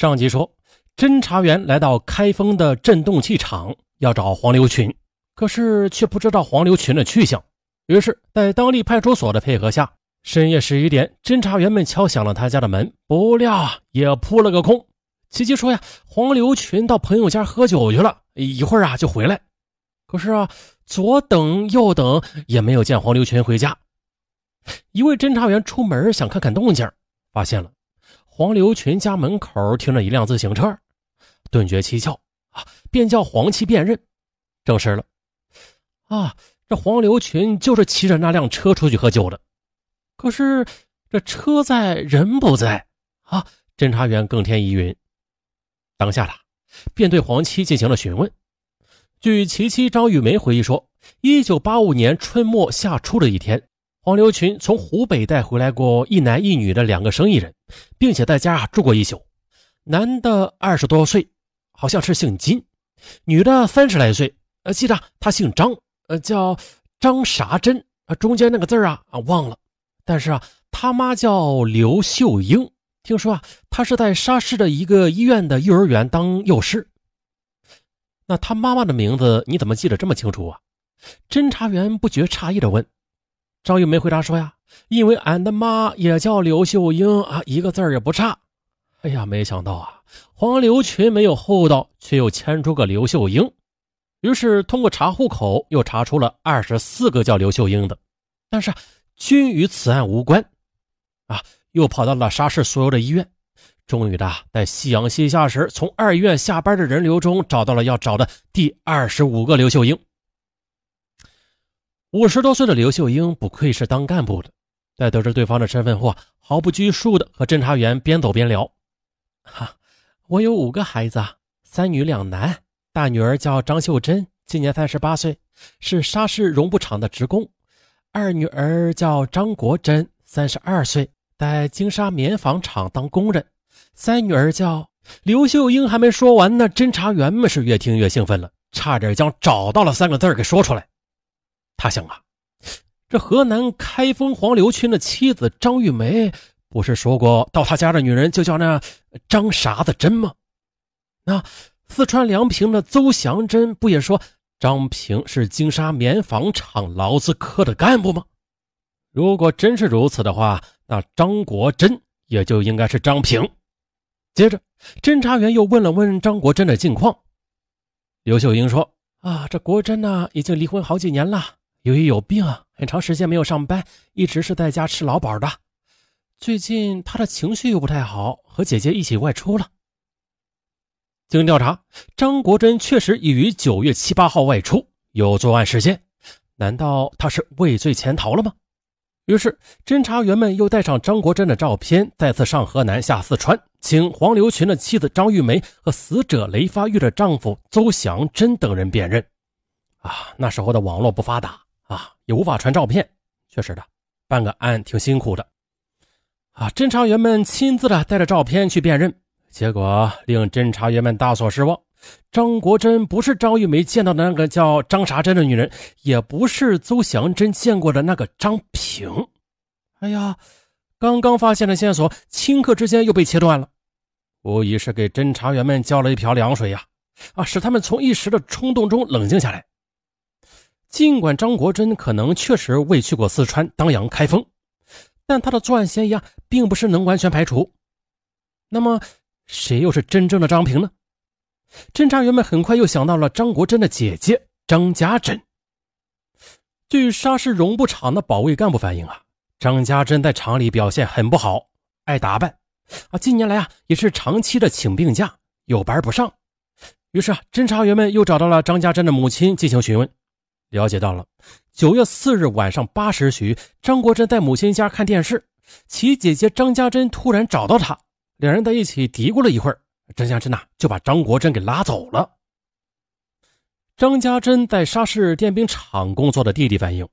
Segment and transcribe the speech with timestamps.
[0.00, 0.50] 上集说，
[0.96, 4.96] 侦查员来到开封的振动器厂，要找黄刘群，
[5.34, 7.44] 可是却不知道黄刘群的去向。
[7.86, 9.92] 于是，在当地派出所的配合下，
[10.22, 14.86] 深夜十一点，侦查员们敲响了他家的门，不料也扑了个空。
[15.28, 19.38] 琪琪说呀，黄刘群到朋友家喝酒去了，一会儿啊就回来。
[20.06, 20.48] 可是啊，
[20.86, 23.76] 左等右等也没有见黄刘群回家。
[24.92, 26.90] 一位侦查员出门想看看动静，
[27.34, 27.70] 发现了。
[28.32, 30.78] 黄刘群家门口停着一辆自行车，
[31.50, 32.18] 顿觉蹊跷
[32.50, 34.00] 啊，便叫黄七辨认，
[34.64, 35.04] 证实了
[36.06, 36.34] 啊，
[36.66, 39.38] 这黄刘群就是骑着那辆车出去喝酒的。
[40.16, 40.64] 可是
[41.10, 42.86] 这车在人不在
[43.22, 43.46] 啊，
[43.76, 44.94] 侦查员更添疑云。
[45.98, 46.32] 当下的
[46.94, 48.30] 便对黄七进行了询问。
[49.20, 50.88] 据其妻张玉梅回忆说，
[51.20, 53.68] 一九八五年春末夏初的一天。
[54.02, 57.54] 黄刘群从湖北带回来过一男一女的两个生意人，
[57.98, 59.26] 并且在家住过一宿。
[59.84, 61.28] 男的二十多岁，
[61.72, 62.60] 好像是姓金；
[63.24, 65.76] 女的三十来岁，呃，记得他姓张，
[66.08, 66.56] 呃，叫
[66.98, 69.58] 张啥珍，啊，中间那个字啊啊忘了。
[70.06, 72.70] 但是啊，他妈叫刘秀英，
[73.02, 76.88] 听说啊，她是在沙市的一个医院的幼儿园当幼师。
[78.24, 80.58] 那他妈妈的名字你怎么记得这么清楚啊？
[81.28, 82.86] 侦查员不觉诧异的问。
[83.62, 84.54] 张玉梅回答说：“呀，
[84.88, 88.38] 因为俺的妈也叫刘秀英啊，一个字儿也不差。
[89.02, 90.00] 哎呀，没想到啊，
[90.32, 93.52] 黄刘群没有厚道，却又牵出个刘秀英。
[94.22, 97.98] 于是通过查户口，又查出了二十四个叫刘秀英的，
[98.48, 98.72] 但是
[99.16, 100.44] 均与此案无关。
[101.26, 103.28] 啊，又跑到了沙市所有的医院，
[103.86, 109.98] 终于的在夕阳西下时，从二医院下班的人流中找到了要找的第二十五个刘秀英。”
[112.12, 114.50] 五十多岁的刘秀英不愧是当干部的，
[114.96, 118.68] 在得知对方的身份后，毫不拘束的和侦查员边走边聊
[119.44, 119.76] ：“哈，
[120.26, 121.24] 我有五个孩子，
[121.62, 122.62] 三女两男。
[122.92, 125.38] 大女儿叫张秀珍，今年三十八岁，
[125.78, 127.44] 是沙市绒布厂的职工；
[128.10, 133.40] 二女儿叫张国珍，三十二岁，在金沙棉纺厂当工人；
[133.94, 134.90] 三女儿叫
[135.22, 140.88] 刘秀英。”还没说完呢，侦查员们是越听越兴奋了，差点将“找到了”三个字给说出来。
[141.82, 142.20] 他想啊，
[143.08, 146.30] 这河南开封黄刘群的妻子张玉梅
[146.68, 148.82] 不是说过，到他家的女人就叫那
[149.30, 150.34] 张啥子珍吗？
[151.24, 151.42] 那
[151.88, 154.20] 四川梁平的邹祥珍不也说
[154.58, 158.26] 张平是金沙棉纺厂劳资科的干部吗？
[159.10, 163.48] 如果真是如此的话，那张国珍也就应该是张平。
[164.34, 164.60] 接着，
[165.00, 167.20] 侦查员又问了问张国珍的近况。
[168.22, 175.48] 刘秀英说：“啊，这国珍呢，已经离婚好几年了。”由于有病啊，很长时间没有上班，一直是在家吃劳保的。
[176.36, 179.68] 最近他的情绪又不太好，和姐姐一起外出了。
[181.28, 181.82] 经调查，
[182.16, 186.02] 张国珍确实已于九月七八号外出，有作案时间。
[186.56, 188.52] 难道他是畏罪潜逃了吗？
[189.24, 199.24] 于是，侦查员们又带上张国珍的照片，再次上河南下四川，请黄刘群的妻子张玉梅和死者雷发玉的丈夫邹祥珍等人辨认。
[199.98, 201.58] 啊，那时候的网络不发达。
[202.30, 203.10] 也无法传照片，
[203.48, 203.82] 确实的，
[204.28, 205.44] 办个案挺辛苦的。
[206.52, 209.12] 啊，侦查员们亲自的带着照片去辨认，
[209.50, 211.76] 结果令侦查员们大所失望。
[212.30, 215.68] 张国珍不是张玉梅见到的那个叫张啥珍的女人，
[216.02, 219.12] 也不是邹祥珍见过的那个张平。
[219.98, 220.36] 哎呀，
[221.00, 223.68] 刚刚发现的线索，顷刻之间又被切断了，
[224.42, 226.84] 无疑是给侦查员们浇了一瓢凉水呀！
[227.34, 229.66] 啊，使他们从一时的冲动中冷静下来。
[230.90, 234.44] 尽管张国珍可能确实未去过四川当阳、开封，
[235.24, 237.72] 但他的作案嫌疑啊，并不是能完全排除。
[238.68, 239.00] 那么，
[239.46, 240.90] 谁又是真正的张平呢？
[241.92, 245.40] 侦查员们很快又想到了张国珍的姐姐张家珍。
[246.88, 249.22] 据沙市绒布厂的保卫干部反映啊，
[249.60, 251.68] 张家珍在厂里表现很不好，
[252.04, 252.58] 爱打扮，
[253.10, 255.36] 啊，近年来啊也是长期的请病假，
[255.66, 256.34] 有班不上。
[257.12, 260.08] 于是啊，侦查员们又找到了张家珍的母亲进行询问。
[260.70, 261.26] 了解到了，
[261.72, 265.44] 九月四日晚上八时许，张国珍在母亲家看电视，
[265.88, 267.98] 其姐姐张家珍突然找到他，
[268.36, 269.80] 两人在一起嘀咕了一会儿，
[270.14, 272.30] 张家珍呐就把张国珍给拉走了。
[273.96, 277.06] 张家珍在沙市电冰厂工作的弟弟反映，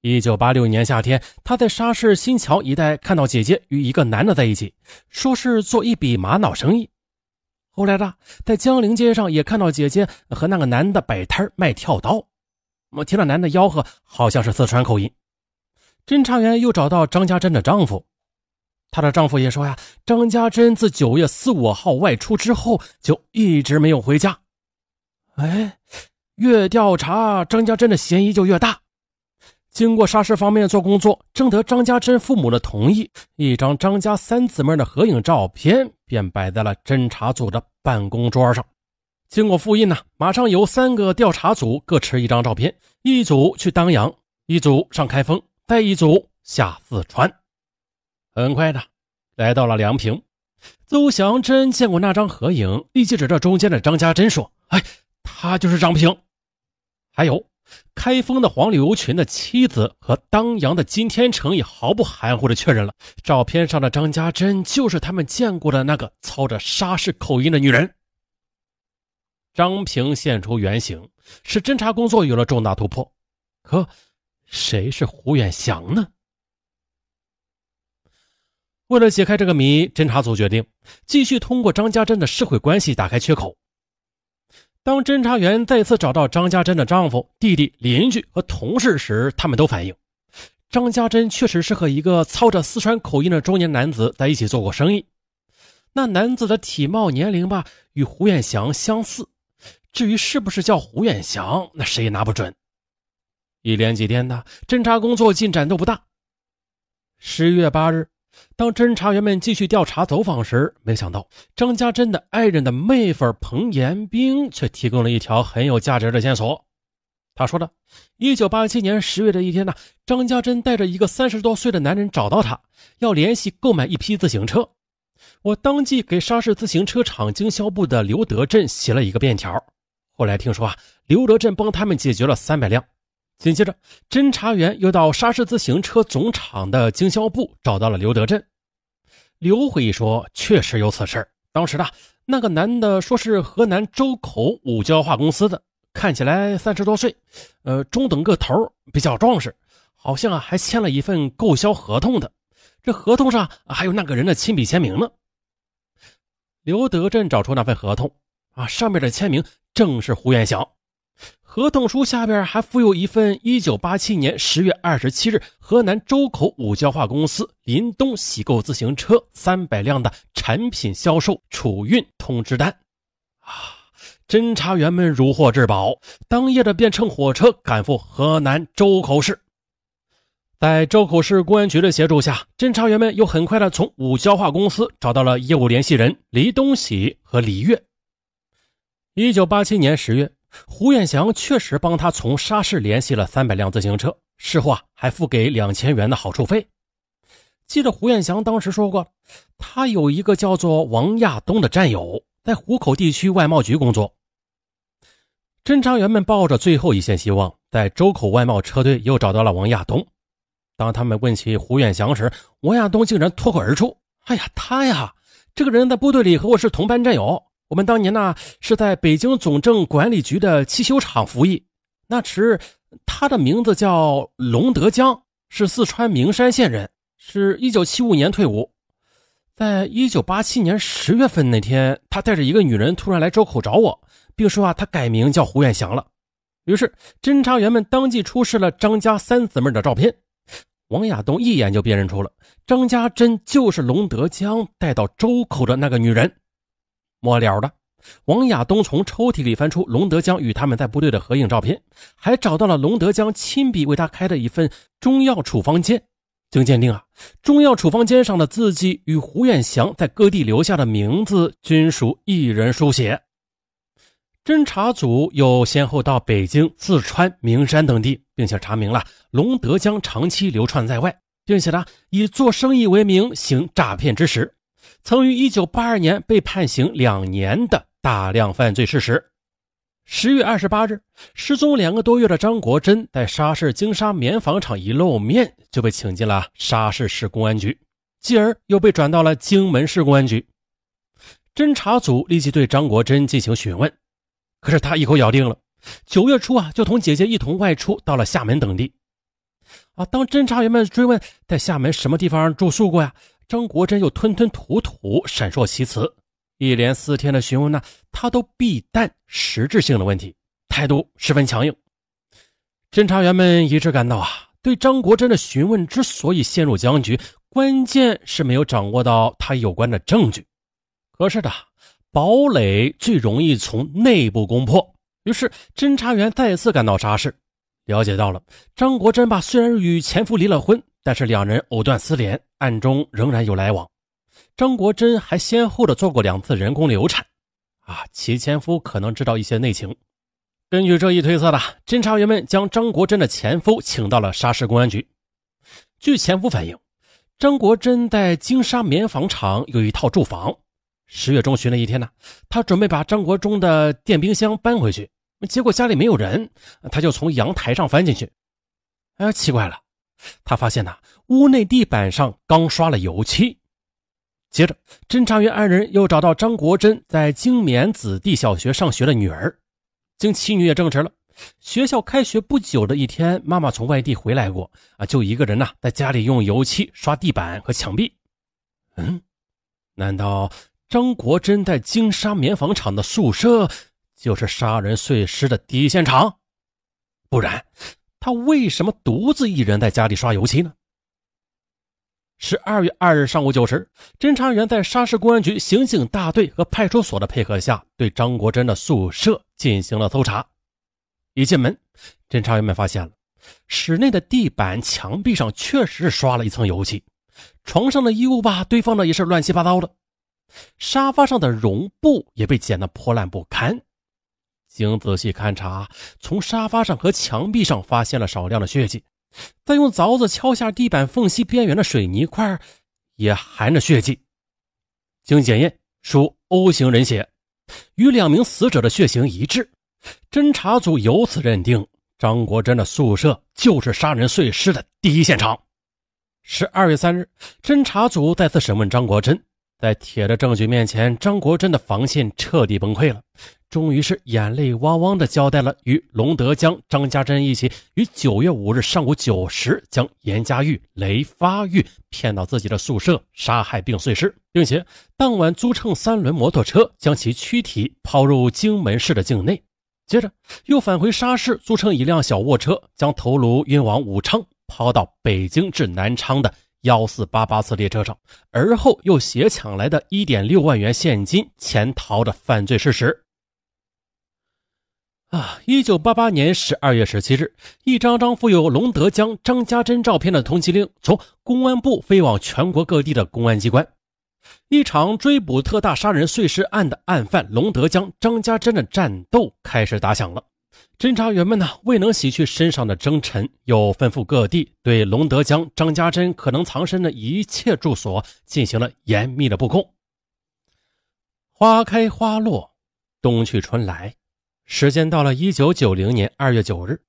[0.00, 4.74] 一九八六年夏天，他在沙市新桥一带看到姐姐与一个男的在一起，
[5.10, 6.88] 说是做一笔玛瑙生意。
[7.70, 8.14] 后来呢
[8.44, 12.26] 在江陵街上也看到姐姐和那个男的摆摊卖跳刀。
[12.92, 15.10] 我听到男的吆喝，好像是四川口音。
[16.06, 18.04] 侦查员又找到张家珍的丈夫，
[18.90, 24.38] 她的丈夫也说呀，张家珍自九月四五号外出之后就一直没有回家。
[25.36, 25.78] 哎，
[26.36, 28.78] 越调查张家珍的嫌疑就越大。
[29.70, 38.62] 经过沙市方面做工作，征得张家珍父母的同意，一张张家三姊妹的合影照片便摆在了侦查组的办公桌上。
[39.32, 44.14] 经过复印呢，马上由三个调查组各持一张照片，一组去当阳，
[44.44, 47.32] 一组上开封，带一组下四川。
[48.34, 48.82] 很快的，
[49.34, 50.20] 来到了梁平。
[50.84, 54.82] 邹祥珍见过那张合影，立即指着中间的张家珍说：“哎，
[55.22, 56.14] 他就是张平。”
[57.10, 57.46] 还有。
[57.94, 62.92] 开封的黄柳群的妻子和当阳的金天成也毫不含糊地确认了，
[63.22, 67.94] 照片上的张家珍就是他们见过的那个操着沙市口音的女人。
[69.54, 71.10] 张平现出原形，
[71.44, 73.12] 使侦查工作有了重大突破。
[73.62, 73.86] 可，
[74.46, 76.08] 谁是胡远祥呢？
[78.86, 80.66] 为了解开这个谜，侦查组决定
[81.06, 83.56] 继续通过张家珍的社会关系打开缺口。
[84.82, 89.94] 当侦查员再次找到张家珍的丈夫、弟弟、邻居和同事时，他们都反映，
[90.70, 95.06] 张家珍确实是和一个操着四川口音的中年男子在一起做过生意。
[95.92, 99.28] 那男子的体貌、年龄吧，与胡远祥相似。
[99.92, 102.54] 至于是不是叫胡远祥，那谁也拿不准。
[103.62, 106.04] 一连几天的侦查工作进展都不大。
[107.18, 108.08] 十月八日。
[108.56, 116.64] 当侦查员们继续调查走访时，没想到张家珍的爱人的妹夫彭延兵却提供了一条很有价值的线索。
[117.34, 117.70] 他说的
[118.16, 119.74] ：“一九八七年十月的一天呢，
[120.06, 122.58] 张家珍带着一个三十多岁的男人找到他，
[123.00, 124.70] 要联系购买一批自行车。
[125.42, 129.62] 我当即给沙市自行车厂经销部的刘德振写了一个便条。
[130.12, 130.76] 后来听说啊，
[131.06, 132.84] 刘德镇帮他们解决了三百辆。”
[133.38, 133.74] 紧接着，
[134.08, 138.46] 侦查员又到沙市自行车总厂的经销部找到了刘德镇。
[139.38, 141.26] 刘回忆说：“确实有此事。
[141.50, 141.84] 当时呢，
[142.24, 145.60] 那个男的说是河南周口五交化公司的，
[145.92, 147.16] 看起来三十多岁，
[147.64, 149.52] 呃，中等个头，比较壮实，
[149.96, 152.30] 好像啊还签了一份购销合同的。
[152.80, 155.10] 这合同上还有那个人的亲笔签名呢。”
[156.62, 158.14] 刘德振找出那份合同，
[158.52, 159.44] 啊，上面的签名
[159.74, 160.66] 正是胡元祥。
[161.40, 172.70] 合同书下边还附有一份1987年10月27日河南周口五交化公司林东喜购自行车三百辆的产品销售储运通知单。
[173.40, 173.50] 啊！
[174.26, 175.92] 侦查员们如获至宝，
[176.26, 179.38] 当夜的便乘火车赶赴河南周口市。
[180.58, 187.82] 在周口市公安局的协助下，侦查员们又很快的从五交化公司找到了业务联系人李东喜和李月。
[189.14, 190.32] 1987年10月。
[190.66, 196.68] 胡远祥确实帮他从沙市联系了三百辆自行车，事后啊还付给两千元的好处费。
[197.66, 199.06] 记得胡远祥当时说过，
[199.56, 204.14] 他有一个叫做王亚东的战友，在湖口地区外贸局工作。
[205.64, 210.06] 侦查员们抱着最后一线希望，在周口外贸车队又找到了王亚东。
[210.76, 212.30] 当他们问起胡远祥时，
[212.60, 215.14] 王亚东竟然脱口而出：“哎呀，他呀，
[215.54, 221.64] 这个人在部队里和我是同班战友。”我们当年呢是在北京总政管理局的汽修厂服役，
[222.06, 222.60] 那时
[223.06, 228.70] 他的名字叫龙德江，是四川名山县人，是一九七五年退伍。
[229.56, 233.98] 在一九八七年十月份那天，他带着一个女人突然来周口找我，
[234.36, 236.06] 并说啊他改名叫胡远祥了。
[236.66, 236.92] 于是
[237.22, 240.14] 侦查员们当即出示了张家三姊妹的照片，
[240.88, 242.30] 王亚东一眼就辨认出了
[242.66, 246.30] 张家珍就是龙德江带到周口的那个女人。
[247.22, 247.70] 末了的，
[248.24, 251.80] 王亚东从抽屉里翻出龙德江与他们在部队的合影照片，
[252.16, 256.00] 还找到了龙德江亲笔为他开的一份中药处方笺。
[256.50, 257.04] 经鉴定啊，
[257.42, 263.22] 中药处方笺上的字迹与胡远祥在各地留下的名字均属一人书写。
[264.44, 274.52] 侦查组又先后到北京、四川、名山等地，并且查明了龙德江长期流窜在外，并且呢以做生意为名行诈骗之实。
[275.02, 279.22] 曾于1982年被判刑两年的大量犯罪事实。
[280.04, 281.00] 十月二十八日，
[281.34, 287.78] 失踪两个多月的张国珍在沙市金沙棉纺厂一露面，就被请进了沙市市公安局，
[288.20, 290.46] 继而又被转到了荆门市公安局。
[291.54, 293.92] 侦查组立即对张国珍进行询问，
[294.60, 295.56] 可是他一口咬定了，
[296.06, 298.92] 九月初啊就同姐姐一同外出到了厦门等地。
[299.94, 303.14] 啊，当侦查员们追问在厦门什么地方住宿过呀？
[303.52, 306.10] 张国珍又吞吞吐吐，闪烁其词，
[306.56, 310.34] 一连四天的询问呢，他都避淡实质性的问题，
[310.70, 311.76] 态度十分强硬。
[312.90, 314.26] 侦查员们一致感到啊，
[314.62, 320.46] 对张国珍的询问之所以陷入僵局，关键是没有掌握到他有关的证据。
[321.10, 321.52] 可是的，
[322.10, 324.94] 堡垒最容易从内部攻破。
[325.24, 327.36] 于是侦查员再次赶到沙市，
[327.84, 328.42] 了解到了
[328.74, 333.88] 张国珍吧，虽然与前夫离了婚，但是两人藕断丝连，暗中仍然有来往。
[334.56, 337.26] 张国珍还先后的做过两次人工流产，
[337.80, 339.96] 啊，其前夫可能知道一些内情。
[340.70, 345.06] 根据这一推测的，侦查员们将张国珍的前夫请到了沙市公安局。
[345.98, 346.78] 据前夫反映，
[347.38, 350.56] 张国珍在金沙棉纺厂有一套住房。
[351.06, 352.08] 十月中旬的一天呢，
[352.48, 355.10] 他准备把张国忠的电冰箱搬回去，
[355.46, 356.48] 结果家里没有人，
[356.90, 358.30] 他就从阳台上翻进去。
[359.16, 359.78] 哎，奇怪了，
[360.44, 363.58] 他发现呐，屋内地板上刚刷了油漆。
[364.50, 364.76] 接着，
[365.08, 369.58] 侦查员二人又找到张国珍在金棉子弟小学上学的女儿，
[370.18, 371.10] 经妻女也证实了，
[371.58, 378.14] 学校开学不久的一天，妈妈从外地回来过，啊，就一个人呐，在家里用油漆刷地板和墙壁。
[378.96, 379.22] 嗯，
[379.94, 380.52] 难道？
[380.86, 383.70] 张国珍在金沙棉纺厂的宿舍，
[384.14, 386.36] 就是杀人碎尸的第一现场。
[387.30, 387.64] 不然，
[388.22, 390.72] 他为什么独自一人在家里刷油漆呢？
[392.38, 400.46] 十二月二日上午九时，侦查员在沙市公安局刑警大队和派出所的配合下，对张国珍的宿舍进行了搜查。
[401.34, 401.76] 一进门，
[402.28, 403.10] 侦查员们发现了
[403.66, 407.02] 室内的地板、墙壁上确实刷了一层油漆，
[407.64, 409.92] 床上的衣物吧堆放的也是乱七八糟的。
[410.78, 413.82] 沙发上的绒布也被剪得破烂不堪。
[414.72, 415.88] 经仔细勘查，
[416.18, 419.02] 从沙发上和墙壁上发现了少量的血迹。
[419.64, 422.58] 再用凿子敲下地板缝隙边缘的水泥块，
[423.16, 424.18] 也含着血迹。
[425.24, 427.28] 经检验属 O 型人血，
[427.94, 429.70] 与两名死者的血型一致。
[430.30, 431.86] 侦查组由此认定，
[432.18, 435.58] 张国珍的宿舍就是杀人碎尸的第一现场。
[436.42, 437.28] 十二月三日，
[437.62, 439.40] 侦查组再次审问张国珍。
[439.78, 443.22] 在铁的证据面前，张国珍的防线彻底崩溃了，
[443.72, 454.84] 终于是眼泪汪汪地交代了与龙德江、张家珍一起于九月五日上午九时将严家玉、雷发玉骗到自己的宿舍杀害并碎尸，并且
[455.16, 459.62] 当晚租乘三轮摩托车将其躯体抛入荆门市的境内，
[460.06, 460.30] 接着
[460.66, 466.52] 又返回沙市租乘一辆小卧车将头颅运往武昌，抛到北京至南昌的。
[466.82, 468.18] 幺四八八次列车上，
[468.50, 473.21] 而后又携抢来的一点六万元现金潜逃的犯罪事实。
[475.32, 475.58] 啊！
[475.64, 483.88] 一九八八年十二月十七日，一张张附有龙德江、张家珍照片的通缉令从公安部飞往全国各地的公安机关，
[484.68, 490.44] 一场追捕特大杀人碎尸案的案犯龙德江、张家珍的战斗开始打响了。
[490.98, 499.94] 侦查员们呢，未能洗去身上的征尘，又吩咐各地对龙德江、张家珍可能藏身的一切住所进行了严密的布控。
[501.54, 502.74] 花开花落，
[503.22, 504.14] 冬去春来，
[504.64, 507.00] 时间到了一九九零年二月九日，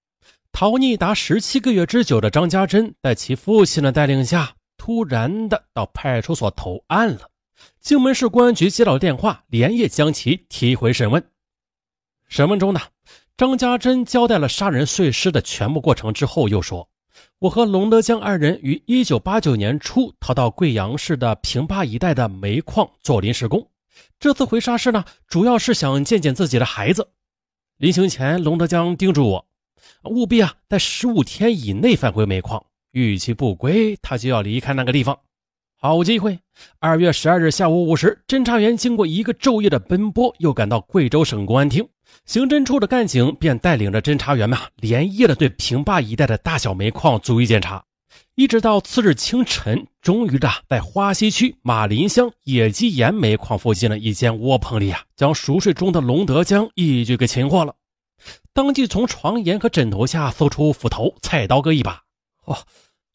[0.52, 7.30] 逃匿达十七个月之久的张家珍，在其父亲的带领下，突然的到派出所投案了。
[7.80, 11.24] 荆门市公安局接到电话，连夜将其提回审问。
[12.28, 12.82] 审问中呢。
[13.36, 16.88] 张家珍交代了杀人碎尸的全部过程之后，又说
[17.40, 23.68] ：“我和龙德江二人于一九八九年初逃到贵阳市的平坝一带的煤矿做临时工。
[24.20, 27.10] 这次回沙市呢，主要是想见见自己的孩子。
[27.78, 29.46] 临行前，龙德江叮嘱我，
[30.04, 35.20] 务必啊，在十五天以内返回煤矿，逾期不归，他就要离开那个地方。”
[35.76, 36.40] 好机会！
[36.80, 41.86] 二月十二日下午五时，侦查员经过一个昼夜的奔波，又赶到贵州省公安厅。
[42.26, 47.84] 刑侦处的干警便带领着侦查员们连夜的对平坝一带的大小煤矿逐一检查，
[48.36, 57.76] 一直到次日清晨，终于的在花溪区马林乡野鸡岩煤矿附近的一间窝棚里啊，将熟睡中的龙德江一举给擒获了。
[58.52, 62.02] 当即从床沿和枕头下搜出斧头、菜刀各一把。
[62.46, 62.58] 哦。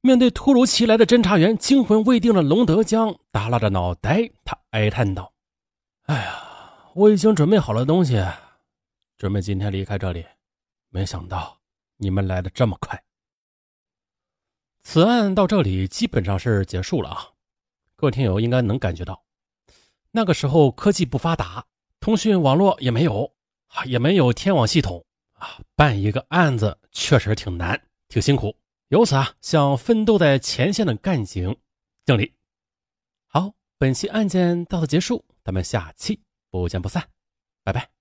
[0.00, 5.32] 面对突如其来的侦查员，惊魂未定的龙德江耷拉着脑袋，他哀叹道
[6.06, 6.40] ：“哎呀，
[6.94, 8.24] 我已经准备好了东西，
[9.16, 10.24] 准备今天离开这里，
[10.90, 11.58] 没想到
[11.96, 13.02] 你们来的这么快。”
[14.90, 17.28] 此案到这里基本上是结束了啊！
[17.94, 19.22] 各位听友应该能感觉到，
[20.10, 21.62] 那个时候科技不发达，
[22.00, 23.30] 通讯网络也没有，
[23.84, 25.04] 也没有天网系统
[25.34, 27.78] 啊，办一个案子确实挺难，
[28.08, 28.56] 挺辛苦。
[28.88, 31.54] 由此啊，向奋斗在前线的干警
[32.06, 32.32] 敬礼。
[33.26, 36.18] 好，本期案件到此结束，咱们下期
[36.48, 37.06] 不见不散，
[37.62, 37.97] 拜拜。